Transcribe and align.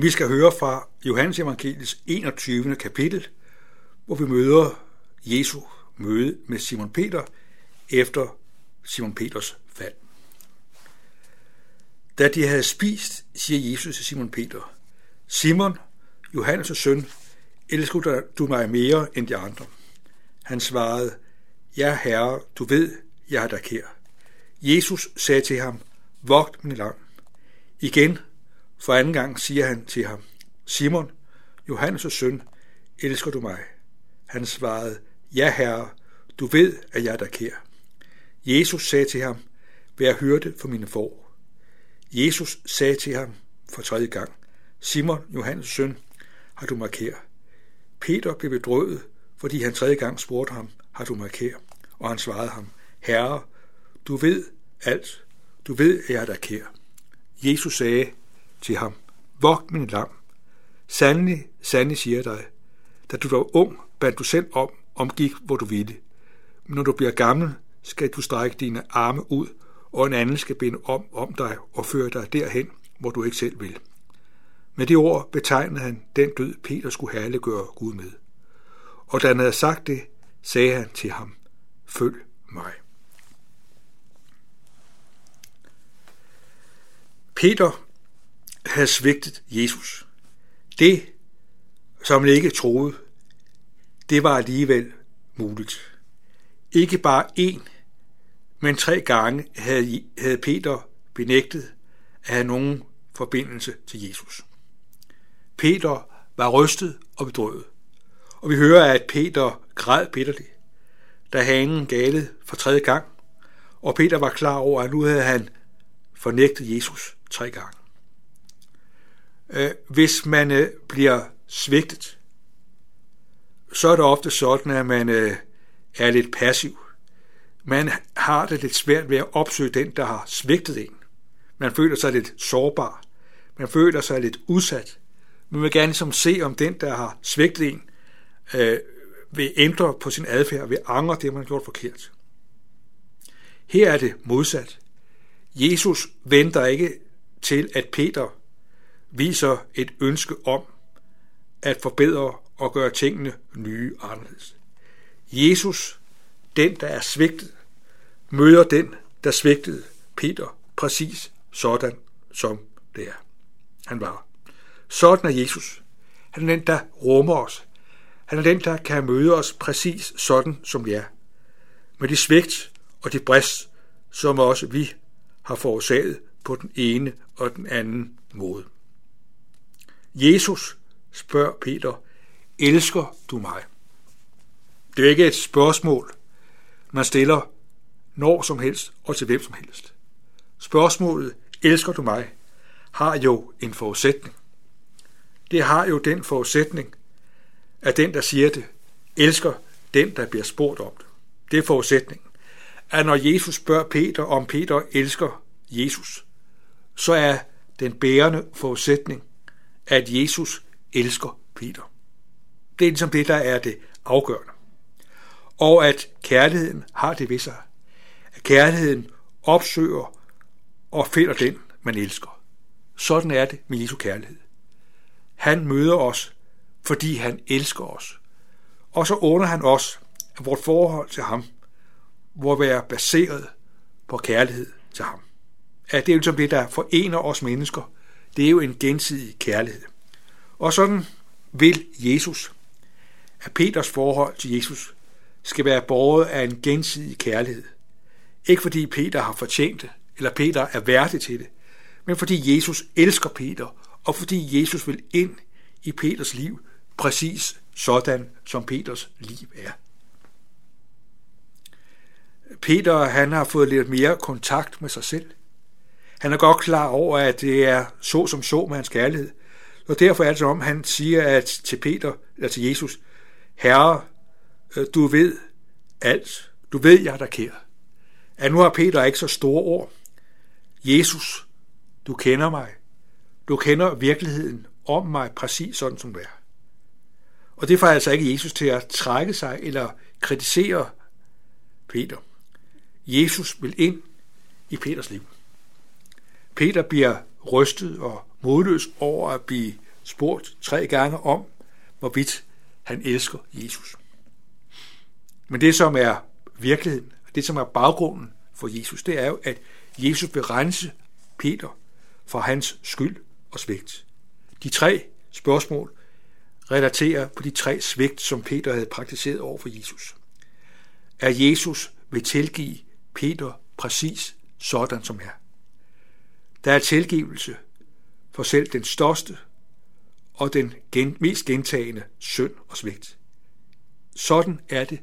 Vi 0.00 0.10
skal 0.10 0.28
høre 0.28 0.52
fra 0.58 0.88
Johannes 1.04 1.38
Evangeliets 1.38 2.02
21. 2.06 2.76
kapitel, 2.76 3.28
hvor 4.06 4.14
vi 4.14 4.24
møder 4.24 4.84
Jesu 5.24 5.60
møde 5.96 6.38
med 6.46 6.58
Simon 6.58 6.90
Peter 6.90 7.22
efter 7.90 8.36
Simon 8.84 9.14
Peters 9.14 9.58
fald. 9.74 9.92
Da 12.18 12.28
de 12.28 12.46
havde 12.46 12.62
spist, 12.62 13.24
siger 13.34 13.70
Jesus 13.70 13.96
til 13.96 14.04
Simon 14.04 14.30
Peter, 14.30 14.74
Simon, 15.26 15.78
Johannes' 16.34 16.74
søn, 16.74 17.06
elsker 17.68 18.22
du 18.38 18.46
mig 18.46 18.70
mere 18.70 19.18
end 19.18 19.26
de 19.26 19.36
andre? 19.36 19.66
Han 20.42 20.60
svarede, 20.60 21.14
Ja, 21.76 21.98
herre, 22.02 22.40
du 22.56 22.64
ved, 22.64 22.96
jeg 23.30 23.44
er 23.44 23.48
der 23.48 23.58
kær. 23.58 23.96
Jesus 24.62 25.08
sagde 25.16 25.40
til 25.40 25.60
ham, 25.60 25.80
Vogt 26.22 26.64
min 26.64 26.76
lam. 26.76 26.94
Igen, 27.80 28.18
for 28.78 28.94
anden 28.94 29.12
gang 29.12 29.40
siger 29.40 29.66
han 29.66 29.84
til 29.84 30.06
ham, 30.06 30.22
Simon, 30.66 31.10
Johannes' 31.70 32.08
søn, 32.08 32.42
elsker 32.98 33.30
du 33.30 33.40
mig? 33.40 33.58
Han 34.26 34.46
svarede, 34.46 34.98
Ja, 35.34 35.52
herre, 35.56 35.88
du 36.38 36.46
ved, 36.46 36.76
at 36.92 37.04
jeg 37.04 37.12
er 37.12 37.16
der 37.16 37.26
kær. 37.26 37.64
Jesus 38.44 38.88
sagde 38.88 39.04
til 39.04 39.22
ham, 39.22 39.36
Vær 39.98 40.14
hørte 40.14 40.54
for 40.60 40.68
mine 40.68 40.86
får. 40.86 41.34
Jesus 42.12 42.58
sagde 42.66 42.94
til 42.94 43.14
ham 43.14 43.34
for 43.68 43.82
tredje 43.82 44.06
gang, 44.06 44.32
Simon, 44.80 45.18
Johannes' 45.18 45.66
søn, 45.66 45.98
har 46.54 46.66
du 46.66 46.76
mig 46.76 46.90
kær? 46.90 47.14
Peter 48.00 48.34
blev 48.34 48.50
bedrøvet, 48.50 49.02
fordi 49.36 49.62
han 49.62 49.72
tredje 49.72 49.94
gang 49.94 50.20
spurgte 50.20 50.52
ham, 50.52 50.68
har 50.92 51.04
du 51.04 51.14
mig 51.14 51.30
kær? 51.30 51.54
Og 51.98 52.08
han 52.08 52.18
svarede 52.18 52.48
ham, 52.48 52.70
Herre, 53.00 53.42
du 54.06 54.16
ved 54.16 54.44
alt. 54.84 55.24
Du 55.66 55.74
ved, 55.74 56.02
at 56.04 56.10
jeg 56.10 56.22
er 56.22 56.26
der 56.26 56.36
kær. 56.36 56.64
Jesus 57.42 57.76
sagde 57.76 58.10
til 58.60 58.76
ham, 58.76 58.92
Vogt 59.40 59.70
min 59.70 59.86
lam. 59.86 60.08
Sandelig, 60.86 61.48
sandelig 61.62 61.98
siger 61.98 62.22
dig, 62.22 62.46
da 63.10 63.16
du 63.16 63.28
var 63.28 63.56
ung, 63.56 63.78
bandt 64.00 64.18
du 64.18 64.24
selv 64.24 64.46
om, 64.52 64.70
omgik, 64.94 65.32
hvor 65.42 65.56
du 65.56 65.64
ville. 65.64 65.96
Men 66.66 66.74
når 66.74 66.82
du 66.82 66.92
bliver 66.92 67.10
gammel, 67.10 67.54
skal 67.82 68.08
du 68.08 68.20
strække 68.20 68.56
dine 68.60 68.82
arme 68.90 69.32
ud, 69.32 69.46
og 69.92 70.06
en 70.06 70.12
anden 70.12 70.36
skal 70.36 70.56
binde 70.56 70.78
om 70.84 71.04
om 71.12 71.34
dig 71.34 71.56
og 71.72 71.86
føre 71.86 72.08
dig 72.08 72.32
derhen, 72.32 72.70
hvor 72.98 73.10
du 73.10 73.24
ikke 73.24 73.36
selv 73.36 73.60
vil. 73.60 73.78
Med 74.74 74.86
de 74.86 74.96
ord 74.96 75.32
betegnede 75.32 75.80
han 75.80 76.02
den 76.16 76.30
død, 76.30 76.54
Peter 76.62 76.90
skulle 76.90 77.20
herliggøre 77.20 77.64
Gud 77.64 77.92
med. 77.92 78.10
Og 79.06 79.22
da 79.22 79.28
han 79.28 79.38
havde 79.38 79.52
sagt 79.52 79.86
det, 79.86 80.00
sagde 80.42 80.74
han 80.74 80.88
til 80.94 81.10
ham, 81.10 81.34
følg 81.86 82.14
mig. 82.52 82.72
Peter 87.34 87.87
havde 88.68 88.86
svigtet 88.86 89.42
Jesus. 89.50 90.06
Det, 90.78 91.06
som 92.04 92.22
han 92.22 92.32
ikke 92.32 92.50
troede, 92.50 92.96
det 94.10 94.22
var 94.22 94.36
alligevel 94.36 94.92
muligt. 95.36 95.98
Ikke 96.72 96.98
bare 96.98 97.24
én, 97.38 97.68
men 98.60 98.76
tre 98.76 99.00
gange 99.00 99.46
havde, 99.56 100.04
havde 100.18 100.38
Peter 100.38 100.88
benægtet 101.14 101.72
at 102.24 102.34
have 102.34 102.44
nogen 102.44 102.82
forbindelse 103.14 103.74
til 103.86 104.08
Jesus. 104.08 104.44
Peter 105.56 106.08
var 106.36 106.48
rystet 106.48 106.98
og 107.16 107.26
bedrøvet, 107.26 107.64
og 108.36 108.50
vi 108.50 108.56
hører, 108.56 108.92
at 108.92 109.04
Peter 109.08 109.62
græd 109.74 110.06
bitterligt, 110.12 110.48
da 111.32 111.42
hanen 111.42 111.86
galede 111.86 112.28
for 112.46 112.56
tredje 112.56 112.80
gang, 112.80 113.04
og 113.82 113.94
Peter 113.94 114.18
var 114.18 114.30
klar 114.30 114.56
over, 114.56 114.82
at 114.82 114.90
nu 114.90 115.02
havde 115.02 115.22
han 115.22 115.48
fornægtet 116.14 116.74
Jesus 116.76 117.16
tre 117.30 117.50
gange. 117.50 117.78
Øh, 119.50 119.70
hvis 119.88 120.26
man 120.26 120.50
øh, 120.50 120.70
bliver 120.88 121.24
svigtet, 121.46 122.18
så 123.72 123.88
er 123.88 123.96
det 123.96 124.04
ofte 124.04 124.30
sådan, 124.30 124.72
at 124.72 124.86
man 124.86 125.08
øh, 125.08 125.36
er 125.98 126.10
lidt 126.10 126.36
passiv. 126.36 126.78
Man 127.64 127.90
har 128.16 128.46
det 128.46 128.62
lidt 128.62 128.74
svært 128.74 129.10
ved 129.10 129.16
at 129.16 129.26
opsøge 129.32 129.70
den, 129.70 129.90
der 129.90 130.04
har 130.04 130.24
svigtet 130.26 130.78
en. 130.78 130.94
Man 131.58 131.74
føler 131.74 131.96
sig 131.96 132.12
lidt 132.12 132.42
sårbar. 132.42 133.02
Man 133.58 133.68
føler 133.68 134.00
sig 134.00 134.20
lidt 134.20 134.38
udsat. 134.46 134.98
Man 135.50 135.62
vil 135.62 135.70
gerne 135.70 135.94
som 135.94 136.12
se, 136.12 136.40
om 136.42 136.54
den, 136.54 136.72
der 136.72 136.94
har 136.94 137.18
svigtet 137.22 137.68
en, 137.68 137.82
øh, 138.54 138.78
vil 139.30 139.52
ændre 139.56 139.94
på 140.00 140.10
sin 140.10 140.26
adfærd, 140.28 140.68
vil 140.68 140.78
angre 140.86 141.16
det, 141.20 141.32
man 141.32 141.42
har 141.42 141.46
gjort 141.46 141.64
forkert. 141.64 142.12
Her 143.66 143.92
er 143.92 143.98
det 143.98 144.14
modsat. 144.24 144.78
Jesus 145.54 146.08
venter 146.24 146.66
ikke 146.66 146.92
til, 147.42 147.70
at 147.74 147.88
Peter 147.92 148.37
viser 149.10 149.56
et 149.74 149.90
ønske 150.00 150.34
om 150.44 150.62
at 151.62 151.78
forbedre 151.82 152.34
og 152.56 152.72
gøre 152.72 152.90
tingene 152.90 153.32
nye 153.56 153.96
anderledes. 154.00 154.56
Jesus, 155.32 156.00
den 156.56 156.74
der 156.74 156.86
er 156.86 157.00
svigtet, 157.00 157.54
møder 158.30 158.64
den, 158.64 158.94
der 159.24 159.30
svigtede 159.30 159.82
Peter 160.16 160.58
præcis 160.76 161.32
sådan, 161.52 161.96
som 162.32 162.58
det 162.96 163.08
er. 163.08 163.24
Han 163.86 164.00
var. 164.00 164.26
Sådan 164.88 165.30
er 165.30 165.34
Jesus. 165.34 165.82
Han 166.30 166.48
er 166.48 166.56
den, 166.56 166.66
der 166.66 166.80
rummer 167.02 167.36
os. 167.36 167.64
Han 168.26 168.38
er 168.38 168.42
den, 168.42 168.60
der 168.60 168.76
kan 168.76 169.06
møde 169.06 169.34
os 169.34 169.52
præcis 169.52 170.12
sådan, 170.16 170.58
som 170.64 170.86
vi 170.86 170.92
er. 170.92 171.04
Med 171.98 172.08
de 172.08 172.16
svigt 172.16 172.72
og 173.02 173.12
de 173.12 173.20
brist, 173.20 173.70
som 174.10 174.38
også 174.38 174.66
vi 174.66 174.94
har 175.42 175.54
forårsaget 175.54 176.20
på 176.44 176.56
den 176.56 176.70
ene 176.74 177.12
og 177.36 177.56
den 177.56 177.66
anden 177.66 178.18
måde. 178.34 178.64
Jesus 180.20 180.78
spørger 181.12 181.52
Peter, 181.60 182.02
elsker 182.58 183.16
du 183.30 183.38
mig? 183.38 183.62
Det 184.96 185.04
er 185.04 185.10
ikke 185.10 185.26
et 185.26 185.34
spørgsmål, 185.34 186.14
man 186.92 187.04
stiller 187.04 187.50
når 188.14 188.42
som 188.42 188.58
helst 188.58 188.92
og 189.04 189.16
til 189.16 189.26
hvem 189.26 189.42
som 189.42 189.52
helst. 189.52 189.94
Spørgsmålet, 190.58 191.34
elsker 191.62 191.92
du 191.92 192.02
mig, 192.02 192.30
har 192.90 193.18
jo 193.18 193.52
en 193.60 193.74
forudsætning. 193.74 194.36
Det 195.50 195.62
har 195.62 195.86
jo 195.86 195.98
den 195.98 196.24
forudsætning, 196.24 196.94
at 197.82 197.96
den, 197.96 198.14
der 198.14 198.20
siger 198.20 198.50
det, 198.50 198.64
elsker 199.16 199.52
den, 199.94 200.16
der 200.16 200.26
bliver 200.26 200.44
spurgt 200.44 200.80
om 200.80 200.92
det. 200.98 201.06
Det 201.50 201.58
er 201.58 201.62
forudsætningen. 201.62 202.26
At 202.90 203.06
når 203.06 203.14
Jesus 203.14 203.54
spørger 203.54 203.84
Peter, 203.84 204.22
om 204.22 204.46
Peter 204.46 204.82
elsker 204.92 205.42
Jesus, 205.70 206.24
så 206.94 207.12
er 207.12 207.38
den 207.80 207.92
bærende 207.92 208.46
forudsætning, 208.54 209.22
at 209.88 210.04
Jesus 210.08 210.64
elsker 210.92 211.38
Peter. 211.54 211.92
Det 212.78 212.86
er 212.86 212.90
ligesom 212.90 213.10
det, 213.10 213.28
der 213.28 213.36
er 213.36 213.58
det 213.58 213.78
afgørende. 214.04 214.52
Og 215.58 215.88
at 215.88 216.08
kærligheden 216.22 216.84
har 216.92 217.14
det 217.14 217.28
ved 217.28 217.38
sig. 217.38 217.56
At 218.34 218.42
kærligheden 218.42 219.10
opsøger 219.42 220.14
og 220.90 221.06
finder 221.06 221.34
den, 221.34 221.58
man 221.82 221.94
elsker. 221.94 222.40
Sådan 222.96 223.30
er 223.30 223.44
det 223.44 223.58
med 223.68 223.78
Jesu 223.78 223.96
kærlighed. 223.96 224.36
Han 225.34 225.66
møder 225.66 225.96
os, 225.96 226.34
fordi 226.86 227.14
han 227.14 227.40
elsker 227.46 227.84
os. 227.84 228.20
Og 228.92 229.06
så 229.06 229.14
under 229.14 229.46
han 229.46 229.64
os, 229.64 230.00
at 230.38 230.46
vores 230.46 230.64
forhold 230.64 231.08
til 231.08 231.22
ham 231.22 231.44
må 232.34 232.58
være 232.58 232.82
baseret 232.88 233.46
på 234.08 234.16
kærlighed 234.16 234.66
til 234.92 235.04
ham. 235.04 235.20
At 235.90 236.06
det 236.06 236.12
er 236.12 236.16
ligesom 236.16 236.36
det, 236.36 236.50
der 236.50 236.68
forener 236.68 237.18
os 237.18 237.42
mennesker. 237.42 237.92
Det 238.36 238.44
er 238.44 238.50
jo 238.50 238.60
en 238.60 238.76
gensidig 238.80 239.36
kærlighed. 239.38 239.82
Og 240.58 240.72
sådan 240.72 241.06
vil 241.52 241.86
Jesus, 241.98 242.52
at 243.40 243.52
Peters 243.52 243.88
forhold 243.88 244.36
til 244.36 244.50
Jesus 244.50 244.94
skal 245.42 245.64
være 245.64 245.82
båret 245.82 246.24
af 246.24 246.44
en 246.44 246.60
gensidig 246.62 247.18
kærlighed. 247.18 247.64
Ikke 248.46 248.62
fordi 248.62 248.86
Peter 248.86 249.22
har 249.22 249.32
fortjent 249.32 249.82
det, 249.82 249.90
eller 250.16 250.30
Peter 250.30 250.66
er 250.72 250.80
værdig 250.80 251.20
til 251.20 251.38
det, 251.38 251.46
men 252.04 252.16
fordi 252.16 252.56
Jesus 252.56 252.84
elsker 252.96 253.28
Peter, 253.28 253.76
og 254.04 254.14
fordi 254.14 254.60
Jesus 254.60 254.86
vil 254.86 255.02
ind 255.10 255.36
i 255.82 255.92
Peters 255.92 256.34
liv, 256.34 256.60
præcis 256.96 257.60
sådan 257.74 258.30
som 258.44 258.64
Peters 258.64 259.10
liv 259.18 259.48
er. 259.54 259.70
Peter 262.60 263.04
han 263.04 263.32
har 263.32 263.44
fået 263.44 263.68
lidt 263.68 263.88
mere 263.88 264.16
kontakt 264.16 264.82
med 264.82 264.90
sig 264.90 265.04
selv. 265.04 265.30
Han 266.18 266.32
er 266.32 266.36
godt 266.36 266.60
klar 266.60 266.86
over, 266.86 267.18
at 267.18 267.40
det 267.40 267.64
er 267.64 267.84
så 268.00 268.26
som 268.26 268.42
så 268.42 268.66
med 268.66 268.76
hans 268.76 268.88
kærlighed. 268.88 269.30
Og 269.88 270.00
derfor 270.00 270.24
er 270.24 270.28
det 270.28 270.38
som 270.38 270.48
om, 270.48 270.60
han 270.60 270.84
siger 270.84 271.22
at 271.22 271.44
til 271.44 271.76
Peter, 271.76 272.12
eller 272.36 272.48
til 272.48 272.62
Jesus, 272.62 272.98
Herre, 273.54 274.00
øh, 274.76 274.86
du 274.94 275.06
ved 275.06 275.36
alt. 276.00 276.50
Du 276.72 276.78
ved, 276.78 277.00
jeg 277.00 277.12
er 277.12 277.16
der 277.16 277.26
kær. 277.26 277.50
At 278.36 278.52
nu 278.52 278.58
har 278.58 278.68
Peter 278.68 279.04
ikke 279.04 279.18
så 279.18 279.26
store 279.26 279.62
ord. 279.62 279.92
Jesus, 280.84 281.46
du 282.06 282.14
kender 282.14 282.50
mig. 282.50 282.68
Du 283.48 283.56
kender 283.56 283.94
virkeligheden 283.94 284.66
om 284.86 285.06
mig 285.06 285.30
præcis 285.36 285.76
sådan, 285.76 285.98
som 285.98 286.14
det 286.14 286.22
er. 286.22 286.38
Og 287.56 287.68
det 287.68 287.80
får 287.80 287.86
altså 287.86 288.10
ikke 288.10 288.32
Jesus 288.32 288.52
til 288.52 288.66
at 288.66 288.86
trække 288.86 289.34
sig 289.34 289.58
eller 289.62 289.88
kritisere 290.20 290.90
Peter. 291.88 292.16
Jesus 293.06 293.62
vil 293.62 293.74
ind 293.78 294.02
i 294.70 294.76
Peters 294.76 295.10
liv. 295.10 295.22
Peter 296.58 296.82
bliver 296.82 297.16
rystet 297.52 297.98
og 297.98 298.24
modløs 298.40 298.88
over 299.00 299.30
at 299.30 299.40
blive 299.40 299.74
spurgt 300.02 300.56
tre 300.62 300.86
gange 300.86 301.18
om, 301.18 301.44
hvorvidt 301.98 302.44
han 302.82 303.02
elsker 303.04 303.38
Jesus. 303.52 303.96
Men 305.48 305.60
det, 305.60 305.74
som 305.74 305.96
er 305.96 306.16
virkeligheden, 306.58 307.12
det, 307.34 307.44
som 307.44 307.56
er 307.56 307.64
baggrunden 307.64 308.32
for 308.54 308.78
Jesus, 308.78 309.02
det 309.02 309.18
er 309.18 309.26
jo, 309.26 309.40
at 309.44 309.58
Jesus 309.98 310.34
vil 310.34 310.42
rense 310.42 310.92
Peter 311.38 311.78
for 312.26 312.40
hans 312.40 312.78
skyld 312.82 313.16
og 313.50 313.60
svigt. 313.60 314.06
De 314.62 314.68
tre 314.68 315.04
spørgsmål 315.30 315.92
relaterer 316.70 317.28
på 317.28 317.42
de 317.42 317.50
tre 317.50 317.80
svigt, 317.80 318.20
som 318.20 318.42
Peter 318.42 318.72
havde 318.72 318.86
praktiseret 318.86 319.40
over 319.40 319.58
for 319.58 319.68
Jesus. 319.68 320.16
Er 321.18 321.30
Jesus 321.30 321.92
vil 322.10 322.24
tilgive 322.24 322.76
Peter 323.14 323.60
præcis 323.76 324.36
sådan 324.58 325.04
som 325.04 325.20
er. 325.22 325.47
Der 326.68 326.74
er 326.74 326.78
tilgivelse 326.78 327.56
for 328.32 328.42
selv 328.42 328.66
den 328.66 328.84
største 328.84 329.38
og 330.34 330.52
den 330.52 330.74
gen, 330.92 331.16
mest 331.20 331.44
gentagende 331.44 332.04
synd 332.18 332.54
og 332.68 332.76
svigt. 332.76 333.18
Sådan 334.16 334.60
er 334.68 334.84
det 334.84 335.00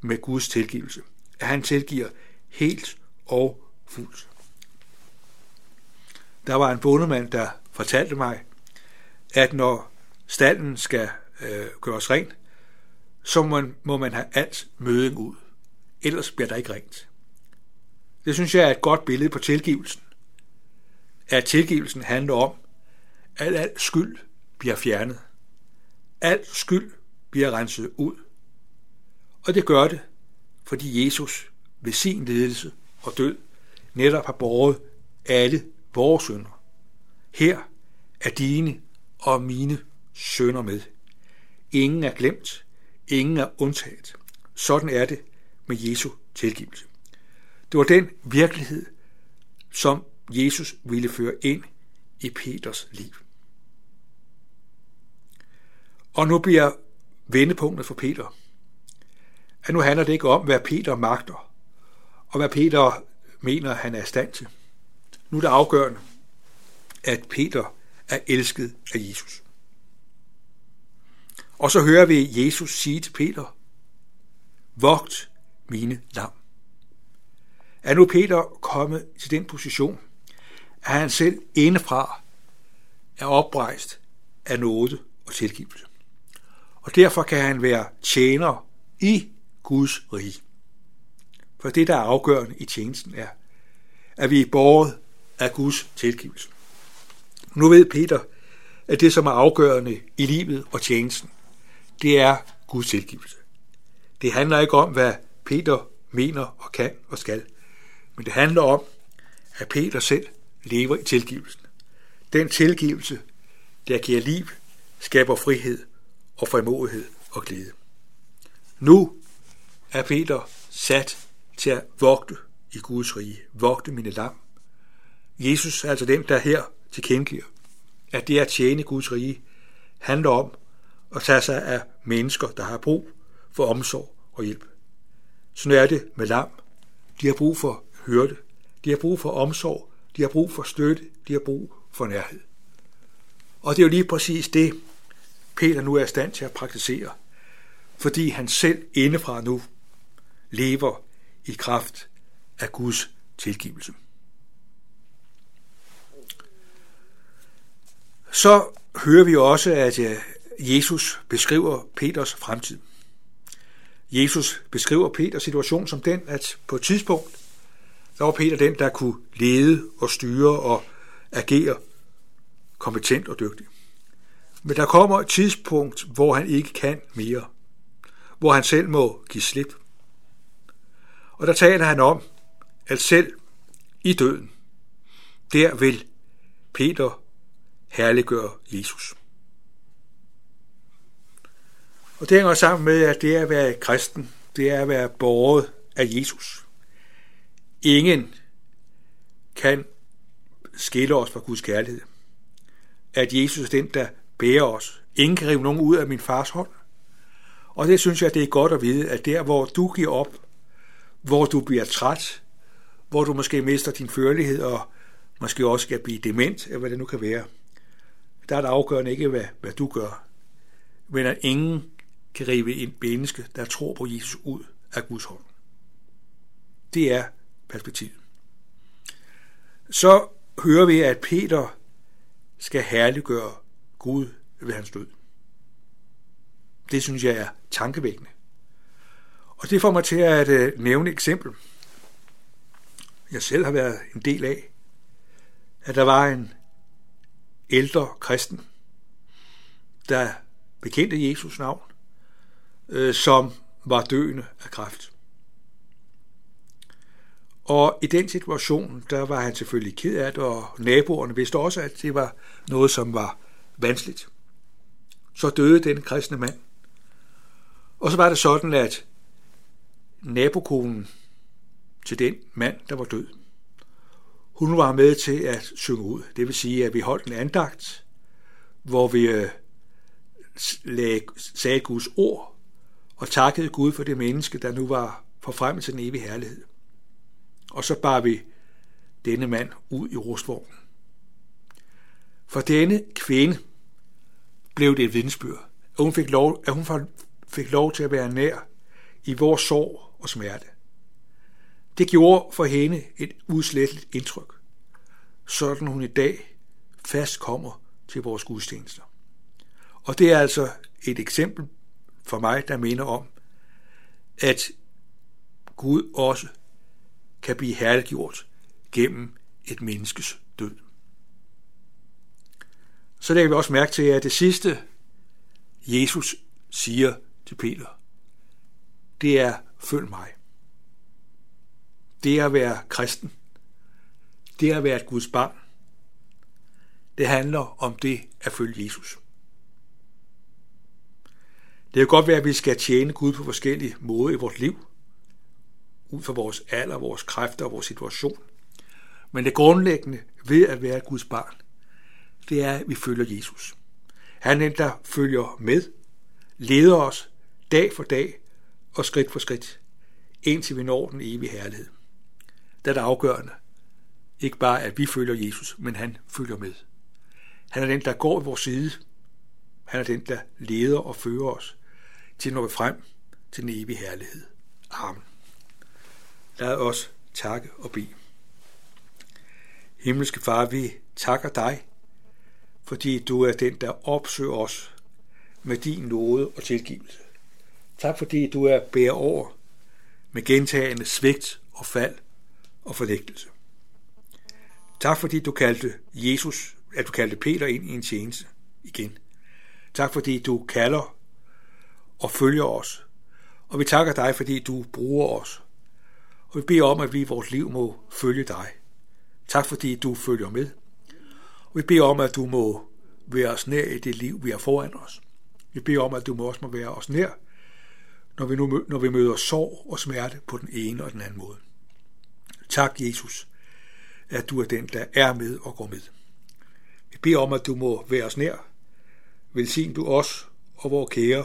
med 0.00 0.20
Guds 0.20 0.48
tilgivelse, 0.48 1.02
at 1.40 1.46
han 1.46 1.62
tilgiver 1.62 2.08
helt 2.48 2.98
og 3.26 3.70
fuldt. 3.86 4.28
Der 6.46 6.54
var 6.54 6.72
en 6.72 6.78
bondemand, 6.78 7.30
der 7.30 7.48
fortalte 7.72 8.14
mig, 8.14 8.44
at 9.34 9.52
når 9.52 9.92
stallen 10.26 10.76
skal 10.76 11.10
øh, 11.40 11.66
gøres 11.80 12.10
ren, 12.10 12.32
så 13.22 13.42
må 13.42 13.60
man, 13.60 13.76
må 13.82 13.96
man 13.96 14.12
have 14.12 14.26
alt 14.32 14.68
møding 14.78 15.18
ud. 15.18 15.34
Ellers 16.02 16.30
bliver 16.30 16.48
der 16.48 16.56
ikke 16.56 16.72
rent. 16.72 17.08
Det 18.24 18.34
synes 18.34 18.54
jeg 18.54 18.64
er 18.64 18.70
et 18.70 18.80
godt 18.80 19.04
billede 19.04 19.30
på 19.30 19.38
tilgivelsen. 19.38 20.02
At 21.28 21.44
tilgivelsen 21.44 22.02
handler 22.02 22.34
om, 22.34 22.52
at 23.36 23.54
al 23.54 23.70
skyld 23.76 24.16
bliver 24.58 24.76
fjernet. 24.76 25.18
Al 26.20 26.40
skyld 26.52 26.92
bliver 27.30 27.50
renset 27.50 27.90
ud. 27.96 28.16
Og 29.42 29.54
det 29.54 29.66
gør 29.66 29.88
det, 29.88 30.00
fordi 30.64 31.04
Jesus 31.04 31.50
ved 31.80 31.92
sin 31.92 32.24
ledelse 32.24 32.72
og 33.02 33.12
død 33.18 33.38
netop 33.94 34.26
har 34.26 34.32
båret 34.32 34.80
alle 35.24 35.64
vores 35.94 36.24
sønder. 36.24 36.62
Her 37.34 37.58
er 38.20 38.30
dine 38.30 38.80
og 39.18 39.42
mine 39.42 39.78
sønder 40.14 40.62
med. 40.62 40.80
Ingen 41.72 42.04
er 42.04 42.14
glemt, 42.14 42.66
ingen 43.08 43.36
er 43.36 43.48
undtaget. 43.58 44.14
Sådan 44.54 44.88
er 44.88 45.04
det 45.04 45.20
med 45.66 45.76
Jesu 45.80 46.10
tilgivelse. 46.34 46.84
Det 47.72 47.78
var 47.78 47.84
den 47.84 48.10
virkelighed, 48.24 48.86
som 49.72 50.04
Jesus 50.30 50.74
ville 50.84 51.08
føre 51.08 51.34
ind 51.42 51.62
i 52.20 52.30
Peters 52.30 52.88
liv. 52.92 53.12
Og 56.14 56.28
nu 56.28 56.38
bliver 56.38 56.72
vendepunktet 57.26 57.86
for 57.86 57.94
Peter, 57.94 58.36
at 59.64 59.74
nu 59.74 59.80
handler 59.80 60.04
det 60.04 60.12
ikke 60.12 60.28
om, 60.28 60.44
hvad 60.44 60.60
Peter 60.60 60.94
magter, 60.94 61.52
og 62.28 62.38
hvad 62.38 62.48
Peter 62.48 63.04
mener, 63.40 63.74
han 63.74 63.94
er 63.94 64.02
i 64.02 64.06
stand 64.06 64.32
til. 64.32 64.48
Nu 65.30 65.36
er 65.36 65.40
det 65.40 65.48
afgørende, 65.48 66.00
at 67.04 67.26
Peter 67.30 67.74
er 68.08 68.18
elsket 68.26 68.76
af 68.94 68.98
Jesus. 68.98 69.42
Og 71.58 71.70
så 71.70 71.82
hører 71.82 72.06
vi 72.06 72.44
Jesus 72.44 72.78
sige 72.78 73.00
til 73.00 73.12
Peter, 73.12 73.56
Vogt 74.74 75.30
mine 75.68 76.02
lam. 76.14 76.30
Er 77.82 77.94
nu 77.94 78.06
Peter 78.06 78.42
kommet 78.42 79.08
til 79.18 79.30
den 79.30 79.44
position, 79.44 79.98
at 80.86 80.92
han 80.92 81.10
selv 81.10 81.38
indefra 81.54 82.20
er 83.18 83.26
oprejst 83.26 84.00
af 84.46 84.60
nåde 84.60 84.98
og 85.26 85.34
tilgivelse. 85.34 85.84
Og 86.74 86.94
derfor 86.94 87.22
kan 87.22 87.42
han 87.42 87.62
være 87.62 87.86
tjener 88.02 88.66
i 89.00 89.28
Guds 89.62 90.02
rige. 90.12 90.40
For 91.60 91.70
det, 91.70 91.86
der 91.86 91.96
er 91.96 92.00
afgørende 92.00 92.56
i 92.58 92.64
tjenesten, 92.64 93.14
er, 93.14 93.28
at 94.16 94.30
vi 94.30 94.40
er 94.40 94.46
borget 94.52 94.98
af 95.38 95.52
Guds 95.52 95.88
tilgivelse. 95.96 96.48
Nu 97.54 97.68
ved 97.68 97.90
Peter, 97.90 98.18
at 98.88 99.00
det, 99.00 99.12
som 99.12 99.26
er 99.26 99.30
afgørende 99.30 100.00
i 100.16 100.26
livet 100.26 100.64
og 100.72 100.82
tjenesten, 100.82 101.30
det 102.02 102.20
er 102.20 102.36
Guds 102.66 102.88
tilgivelse. 102.88 103.36
Det 104.22 104.32
handler 104.32 104.58
ikke 104.58 104.74
om, 104.74 104.92
hvad 104.92 105.14
Peter 105.44 105.88
mener 106.10 106.42
og 106.58 106.72
kan 106.72 106.90
og 107.08 107.18
skal, 107.18 107.42
men 108.16 108.24
det 108.24 108.32
handler 108.32 108.62
om, 108.62 108.82
at 109.58 109.68
Peter 109.68 110.00
selv 110.00 110.26
lever 110.66 110.96
i 110.96 111.04
tilgivelsen. 111.04 111.60
Den 112.32 112.48
tilgivelse, 112.48 113.20
der 113.88 113.98
giver 113.98 114.20
liv, 114.20 114.46
skaber 114.98 115.36
frihed 115.36 115.78
og 116.36 116.48
frimodighed 116.48 117.04
og 117.30 117.44
glæde. 117.44 117.70
Nu 118.80 119.16
er 119.92 120.02
Peter 120.02 120.50
sat 120.70 121.28
til 121.56 121.70
at 121.70 121.84
vogte 122.00 122.36
i 122.72 122.78
Guds 122.78 123.16
rige, 123.16 123.40
vogte 123.52 123.92
mine 123.92 124.10
lam. 124.10 124.34
Jesus 125.38 125.84
er 125.84 125.90
altså 125.90 126.04
den, 126.04 126.22
der 126.22 126.38
her 126.38 126.62
tilkendegiver, 126.92 127.44
at 128.12 128.28
det 128.28 128.38
at 128.38 128.48
tjene 128.48 128.82
Guds 128.82 129.12
rige 129.12 129.40
handler 129.98 130.30
om 130.30 130.54
at 131.16 131.22
tage 131.22 131.40
sig 131.40 131.62
af 131.62 131.82
mennesker, 132.04 132.48
der 132.48 132.64
har 132.64 132.78
brug 132.78 133.08
for 133.52 133.66
omsorg 133.66 134.14
og 134.32 134.44
hjælp. 134.44 134.64
Sådan 135.54 135.78
er 135.78 135.86
det 135.86 136.08
med 136.16 136.26
lam. 136.26 136.48
De 137.20 137.26
har 137.26 137.34
brug 137.34 137.56
for 137.56 137.84
hørte, 138.06 138.36
de 138.84 138.90
har 138.90 138.96
brug 138.96 139.20
for 139.20 139.30
omsorg, 139.30 139.92
de 140.16 140.22
har 140.22 140.28
brug 140.28 140.52
for 140.52 140.62
støtte, 140.62 141.04
de 141.28 141.32
har 141.32 141.40
brug 141.40 141.74
for 141.92 142.06
nærhed. 142.06 142.40
Og 143.62 143.76
det 143.76 143.82
er 143.82 143.86
jo 143.86 143.90
lige 143.90 144.04
præcis 144.04 144.48
det, 144.48 144.80
Peter 145.56 145.80
nu 145.80 145.94
er 145.94 146.04
i 146.04 146.06
stand 146.06 146.32
til 146.32 146.44
at 146.44 146.52
praktisere, 146.52 147.10
fordi 147.98 148.28
han 148.28 148.48
selv 148.48 148.86
indefra 148.94 149.40
nu 149.40 149.62
lever 150.50 151.02
i 151.44 151.52
kraft 151.52 152.08
af 152.58 152.72
Guds 152.72 153.10
tilgivelse. 153.38 153.92
Så 158.32 158.68
hører 158.96 159.24
vi 159.24 159.36
også, 159.36 159.72
at 159.72 159.98
øh, 159.98 160.16
Jesus 160.58 161.20
beskriver 161.28 161.82
Peters 161.96 162.34
fremtid. 162.34 162.78
Jesus 164.10 164.62
beskriver 164.70 165.08
Peters 165.08 165.42
situation 165.42 165.86
som 165.86 166.00
den, 166.00 166.22
at 166.26 166.56
på 166.66 166.76
et 166.76 166.82
tidspunkt, 166.82 167.36
der 168.18 168.24
var 168.24 168.32
Peter 168.32 168.56
den, 168.56 168.74
der 168.78 168.88
kunne 168.88 169.14
lede 169.34 169.88
og 169.98 170.10
styre 170.10 170.60
og 170.60 170.84
agere 171.32 171.76
kompetent 172.78 173.28
og 173.28 173.40
dygtig. 173.40 173.66
Men 174.62 174.76
der 174.76 174.86
kommer 174.86 175.20
et 175.20 175.26
tidspunkt, 175.26 176.02
hvor 176.02 176.34
han 176.34 176.46
ikke 176.46 176.72
kan 176.72 177.00
mere. 177.14 177.44
Hvor 178.38 178.52
han 178.52 178.64
selv 178.64 178.88
må 178.88 179.24
give 179.30 179.42
slip. 179.42 179.74
Og 181.32 181.46
der 181.46 181.52
taler 181.52 181.84
han 181.84 182.00
om, 182.00 182.22
at 182.86 183.00
selv 183.00 183.32
i 184.02 184.12
døden, 184.12 184.50
der 185.52 185.74
vil 185.74 186.04
Peter 186.72 187.22
herliggøre 187.88 188.50
Jesus. 188.72 189.14
Og 192.18 192.28
det 192.28 192.36
hænger 192.36 192.54
sammen 192.54 192.84
med, 192.84 193.02
at 193.02 193.22
det 193.22 193.36
er 193.36 193.42
at 193.42 193.48
være 193.48 193.74
kristen, 193.74 194.30
det 194.56 194.70
er 194.70 194.82
at 194.82 194.88
være 194.88 195.08
borget 195.08 195.72
af 195.96 196.06
Jesus. 196.08 196.65
Ingen 197.82 198.34
kan 199.56 199.84
skille 200.76 201.14
os 201.14 201.30
fra 201.30 201.40
Guds 201.40 201.60
kærlighed. 201.60 202.00
At 203.14 203.32
Jesus 203.32 203.64
er 203.64 203.68
den, 203.68 203.86
der 203.94 204.08
bærer 204.38 204.62
os. 204.62 205.02
Ingen 205.14 205.36
kan 205.36 205.48
rive 205.48 205.62
nogen 205.62 205.80
ud 205.80 205.96
af 205.96 206.06
min 206.06 206.18
fars 206.18 206.50
hånd. 206.50 206.68
Og 207.68 207.88
det 207.88 208.00
synes 208.00 208.22
jeg, 208.22 208.34
det 208.34 208.42
er 208.42 208.46
godt 208.46 208.72
at 208.72 208.82
vide, 208.82 209.10
at 209.10 209.24
der, 209.24 209.42
hvor 209.42 209.64
du 209.64 209.92
giver 209.92 210.12
op, 210.12 210.46
hvor 211.22 211.44
du 211.44 211.60
bliver 211.60 211.84
træt, 211.84 212.42
hvor 213.08 213.24
du 213.24 213.32
måske 213.32 213.62
mister 213.62 213.92
din 213.92 214.08
førlighed 214.08 214.62
og 214.62 214.80
måske 215.40 215.66
også 215.66 215.84
skal 215.84 215.98
blive 215.98 216.18
dement, 216.18 216.66
eller 216.66 216.78
hvad 216.78 216.90
det 216.90 216.98
nu 216.98 217.04
kan 217.04 217.20
være, 217.20 217.44
der 218.48 218.56
er 218.56 218.60
det 218.60 218.68
afgørende 218.68 219.10
ikke, 219.10 219.28
hvad, 219.28 219.44
hvad 219.60 219.72
du 219.72 219.86
gør, 219.86 220.24
men 221.08 221.26
at 221.26 221.38
ingen 221.40 221.84
kan 222.34 222.48
rive 222.48 222.74
en 222.74 222.94
menneske, 223.02 223.46
der 223.56 223.64
tror 223.64 223.94
på 223.94 224.06
Jesus 224.06 224.40
ud 224.44 224.64
af 224.92 225.08
Guds 225.08 225.24
hånd. 225.24 225.40
Det 226.94 227.12
er 227.12 227.24
perspektiv. 227.68 228.08
Så 229.90 230.28
hører 230.64 230.86
vi, 230.86 231.00
at 231.00 231.18
Peter 231.18 231.76
skal 232.58 232.82
herliggøre 232.82 233.54
Gud 233.98 234.28
ved 234.60 234.74
hans 234.74 234.90
død. 234.90 235.06
Det 236.90 237.02
synes 237.02 237.24
jeg 237.24 237.36
er 237.36 237.48
tankevækkende. 237.70 238.30
Og 239.56 239.70
det 239.70 239.80
får 239.80 239.90
mig 239.90 240.04
til 240.04 240.16
at 240.16 240.48
øh, 240.48 240.80
nævne 240.80 241.10
et 241.10 241.12
eksempel, 241.12 241.52
jeg 243.32 243.42
selv 243.42 243.64
har 243.64 243.72
været 243.72 243.98
en 244.14 244.20
del 244.20 244.44
af, 244.44 244.72
at 245.82 245.94
der 245.94 246.02
var 246.02 246.26
en 246.26 246.52
ældre 247.70 248.08
kristen, 248.20 248.60
der 250.08 250.32
bekendte 250.80 251.28
Jesus 251.28 251.58
navn, 251.58 251.80
øh, 252.88 253.14
som 253.14 253.52
var 253.84 254.04
døende 254.04 254.46
af 254.64 254.70
kræft. 254.70 255.15
Og 257.68 257.98
i 258.02 258.06
den 258.06 258.28
situation, 258.28 259.04
der 259.10 259.20
var 259.20 259.40
han 259.40 259.54
selvfølgelig 259.54 259.96
ked 259.96 260.16
af 260.16 260.32
det, 260.32 260.42
og 260.42 260.64
naboerne 260.78 261.36
vidste 261.36 261.58
også, 261.58 261.80
at 261.80 262.02
det 262.02 262.14
var 262.14 262.36
noget, 262.68 262.90
som 262.90 263.14
var 263.14 263.38
vanskeligt. 263.76 264.28
så 265.34 265.50
døde 265.50 265.80
den 265.80 266.02
kristne 266.02 266.36
mand. 266.36 266.58
Og 268.00 268.10
så 268.10 268.16
var 268.16 268.28
det 268.28 268.38
sådan, 268.38 268.74
at 268.74 269.04
nabokonen 270.22 271.08
til 272.06 272.18
den 272.18 272.34
mand, 272.54 272.76
der 272.88 272.94
var 272.94 273.04
død, 273.04 273.26
hun 274.52 274.76
var 274.76 274.92
med 274.92 275.14
til 275.14 275.38
at 275.42 275.72
synge 275.76 276.00
ud. 276.00 276.22
Det 276.36 276.46
vil 276.46 276.54
sige, 276.54 276.86
at 276.86 276.94
vi 276.94 277.00
holdt 277.00 277.26
en 277.26 277.32
andagt, 277.32 278.04
hvor 278.82 279.08
vi 279.08 279.28
øh, 279.28 279.48
sagde 281.54 281.80
Guds 281.80 282.08
ord 282.16 282.56
og 283.16 283.28
takkede 283.28 283.68
Gud 283.68 283.92
for 283.92 284.04
det 284.04 284.18
menneske, 284.18 284.58
der 284.58 284.72
nu 284.72 284.86
var 284.86 285.24
forfremmet 285.40 285.84
til 285.84 285.92
den 285.92 286.00
evige 286.00 286.22
herlighed. 286.22 286.64
Og 287.76 287.84
så 287.84 287.94
bar 288.00 288.20
vi 288.20 288.42
denne 289.24 289.46
mand 289.46 289.70
ud 289.90 290.08
i 290.08 290.16
rustvognen. 290.16 290.74
For 292.46 292.60
denne 292.60 293.02
kvinde 293.14 293.58
blev 294.74 294.96
det 294.96 295.04
et 295.04 295.14
vidensbyrd, 295.14 295.68
at 295.98 296.04
hun 296.04 296.12
fik 296.12 296.30
lov, 296.30 296.62
at 296.66 296.74
hun 296.74 296.84
fik 297.48 297.72
lov 297.72 297.92
til 297.92 298.02
at 298.02 298.10
være 298.10 298.32
nær 298.32 298.68
i 299.24 299.34
vores 299.34 299.60
sorg 299.62 300.14
og 300.18 300.28
smerte. 300.28 300.66
Det 301.98 302.08
gjorde 302.08 302.52
for 302.52 302.64
hende 302.64 303.02
et 303.16 303.32
udsletteligt 303.46 304.14
indtryk, 304.14 304.52
sådan 305.48 305.88
hun 305.88 306.02
i 306.02 306.06
dag 306.06 306.56
fast 307.04 307.40
kommer 307.40 307.82
til 308.08 308.22
vores 308.22 308.44
gudstjenester. 308.44 309.02
Og 310.02 310.18
det 310.18 310.32
er 310.32 310.38
altså 310.38 310.70
et 311.02 311.18
eksempel 311.18 311.66
for 312.22 312.38
mig, 312.38 312.68
der 312.68 312.76
minder 312.76 313.04
om, 313.04 313.26
at 314.38 314.62
Gud 315.76 316.12
også 316.14 316.46
kan 317.46 317.56
blive 317.56 317.74
herliggjort 317.74 318.46
gennem 318.92 319.36
et 319.64 319.82
menneskes 319.82 320.40
død. 320.58 320.76
Så 323.20 323.34
lægger 323.34 323.48
vi 323.48 323.54
også 323.54 323.72
mærke 323.72 323.92
til, 323.92 324.02
at 324.02 324.22
det 324.22 324.32
sidste, 324.32 324.78
Jesus 325.86 326.34
siger 326.70 327.14
til 327.46 327.54
Peter, 327.54 328.00
det 329.20 329.40
er, 329.40 329.58
følg 329.78 330.08
mig. 330.08 330.32
Det 332.24 332.40
er 332.40 332.46
at 332.46 332.52
være 332.52 332.78
kristen. 332.88 333.32
Det 334.60 334.70
er 334.70 334.76
at 334.76 334.84
være 334.84 335.00
et 335.00 335.06
Guds 335.06 335.26
barn. 335.26 335.56
Det 337.18 337.28
handler 337.28 337.82
om 337.82 337.96
det 337.96 338.20
at 338.40 338.52
følge 338.52 338.84
Jesus. 338.84 339.18
Det 341.86 342.00
kan 342.00 342.06
godt 342.06 342.26
være, 342.26 342.36
at 342.36 342.44
vi 342.44 342.52
skal 342.52 342.78
tjene 342.78 343.12
Gud 343.12 343.32
på 343.32 343.44
forskellige 343.44 343.96
måder 344.00 344.36
i 344.36 344.38
vores 344.38 344.58
liv, 344.58 344.86
ud 346.10 346.22
fra 346.22 346.32
vores 346.32 346.62
alder, 346.70 346.98
vores 346.98 347.22
kræfter 347.22 347.64
og 347.64 347.72
vores 347.72 347.86
situation. 347.86 348.38
Men 349.32 349.44
det 349.44 349.54
grundlæggende 349.54 350.18
ved 350.44 350.68
at 350.68 350.82
være 350.82 351.00
Guds 351.00 351.24
barn, 351.24 351.54
det 352.48 352.62
er, 352.62 352.72
at 352.72 352.88
vi 352.88 352.94
følger 352.94 353.36
Jesus. 353.36 353.74
Han 354.40 354.62
er 354.62 354.68
den, 354.68 354.78
der 354.78 355.00
følger 355.04 355.56
med, 355.60 355.82
leder 356.58 356.96
os 356.96 357.30
dag 357.72 357.92
for 357.96 358.02
dag 358.02 358.38
og 358.94 359.04
skridt 359.04 359.30
for 359.30 359.38
skridt, 359.38 359.80
indtil 360.42 360.76
vi 360.76 360.82
når 360.82 361.08
den 361.08 361.20
evige 361.22 361.50
herlighed. 361.50 361.86
Det 362.84 362.90
er 362.90 362.94
det 362.94 363.00
afgørende. 363.00 363.52
Ikke 364.40 364.58
bare, 364.58 364.82
at 364.82 364.98
vi 364.98 365.06
følger 365.06 365.46
Jesus, 365.46 365.74
men 365.78 365.96
han 365.96 366.16
følger 366.28 366.56
med. 366.56 366.72
Han 367.70 367.82
er 367.82 367.86
den, 367.86 368.00
der 368.00 368.12
går 368.12 368.40
i 368.40 368.44
vores 368.44 368.60
side. 368.60 368.90
Han 369.84 370.00
er 370.00 370.04
den, 370.04 370.20
der 370.20 370.38
leder 370.58 370.98
og 370.98 371.16
fører 371.16 371.50
os 371.50 371.76
til 372.38 372.54
når 372.54 372.62
vi 372.62 372.68
frem 372.68 373.02
til 373.52 373.62
den 373.62 373.70
evige 373.70 373.98
herlighed. 373.98 374.42
Amen. 374.90 375.22
Lad 376.58 376.76
os 376.76 377.10
takke 377.34 377.70
og 377.78 377.90
bede. 377.90 378.08
Himmelske 379.96 380.40
Far, 380.40 380.66
vi 380.66 380.92
takker 381.16 381.48
dig, 381.48 381.86
fordi 382.84 383.18
du 383.18 383.42
er 383.42 383.52
den, 383.52 383.74
der 383.74 384.08
opsøger 384.08 384.52
os 384.52 384.94
med 385.62 385.76
din 385.76 386.02
nåde 386.02 386.48
og 386.48 386.62
tilgivelse. 386.62 387.18
Tak 387.98 388.18
fordi 388.18 388.50
du 388.50 388.64
er 388.64 388.80
bære 388.92 389.10
over 389.10 389.56
med 390.32 390.44
gentagende 390.44 391.04
svigt 391.04 391.60
og 391.72 391.86
fald 391.86 392.14
og 392.84 392.96
fornægtelse. 392.96 393.48
Tak 395.00 395.18
fordi 395.18 395.40
du 395.40 395.52
kaldte 395.52 395.94
Jesus, 396.14 396.76
at 396.96 397.06
du 397.06 397.12
kaldte 397.12 397.36
Peter 397.36 397.66
ind 397.66 397.90
i 397.90 397.94
en 397.94 398.02
tjeneste 398.02 398.46
igen. 398.84 399.18
Tak 399.94 400.12
fordi 400.12 400.38
du 400.38 400.64
kalder 400.68 401.16
og 402.18 402.30
følger 402.30 402.64
os. 402.64 403.06
Og 403.68 403.78
vi 403.78 403.84
takker 403.84 404.12
dig, 404.12 404.34
fordi 404.34 404.58
du 404.58 404.84
bruger 404.92 405.40
os. 405.40 405.62
Og 406.48 406.56
vi 406.56 406.62
beder 406.62 406.82
om, 406.82 407.00
at 407.00 407.12
vi 407.12 407.20
i 407.20 407.24
vores 407.24 407.50
liv 407.50 407.70
må 407.70 407.96
følge 408.10 408.44
dig. 408.44 408.66
Tak 409.48 409.66
fordi 409.66 409.94
du 409.94 410.14
følger 410.14 410.50
med. 410.50 410.70
Og 411.64 411.72
vi 411.74 411.82
beder 411.82 412.02
om, 412.02 412.20
at 412.20 412.36
du 412.36 412.46
må 412.46 412.88
være 413.26 413.48
os 413.48 413.66
nær 413.66 413.84
i 413.84 413.98
det 413.98 414.14
liv, 414.14 414.44
vi 414.44 414.50
har 414.50 414.58
foran 414.58 414.96
os. 414.96 415.22
Vi 415.72 415.80
beder 415.80 416.00
om, 416.00 416.14
at 416.14 416.26
du 416.26 416.34
må 416.34 416.44
også 416.44 416.60
må 416.62 416.68
være 416.68 416.88
os 416.88 417.08
nær, 417.08 417.30
når 418.38 418.46
vi, 418.46 418.56
nu, 418.56 418.84
når 418.88 418.98
vi 418.98 419.08
møder 419.08 419.36
sorg 419.36 419.86
og 419.90 419.98
smerte 419.98 420.40
på 420.46 420.58
den 420.58 420.68
ene 420.72 421.04
og 421.04 421.12
den 421.12 421.20
anden 421.20 421.38
måde. 421.38 421.56
Tak, 422.68 423.00
Jesus, 423.00 423.48
at 424.28 424.50
du 424.50 424.60
er 424.60 424.64
den, 424.64 424.86
der 424.86 425.04
er 425.14 425.34
med 425.34 425.58
og 425.62 425.76
går 425.76 425.86
med. 425.86 426.00
Vi 427.10 427.18
beder 427.22 427.38
om, 427.38 427.52
at 427.52 427.66
du 427.66 427.74
må 427.74 428.06
være 428.08 428.24
os 428.24 428.36
nær. 428.36 428.66
Velsign 429.52 429.92
du 429.94 430.06
os 430.06 430.48
og 430.76 430.90
vores 430.90 431.10
kære 431.10 431.44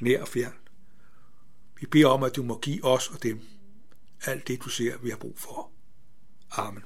nær 0.00 0.20
og 0.20 0.28
fjern. 0.28 0.54
Vi 1.80 1.86
beder 1.86 2.06
om, 2.06 2.22
at 2.22 2.36
du 2.36 2.42
må 2.42 2.58
give 2.58 2.84
os 2.84 3.08
og 3.08 3.22
dem 3.22 3.40
alt 4.24 4.48
det, 4.48 4.64
du 4.64 4.70
ser, 4.70 4.98
vi 4.98 5.10
har 5.10 5.16
brug 5.16 5.38
for. 5.38 5.70
Amen. 6.50 6.84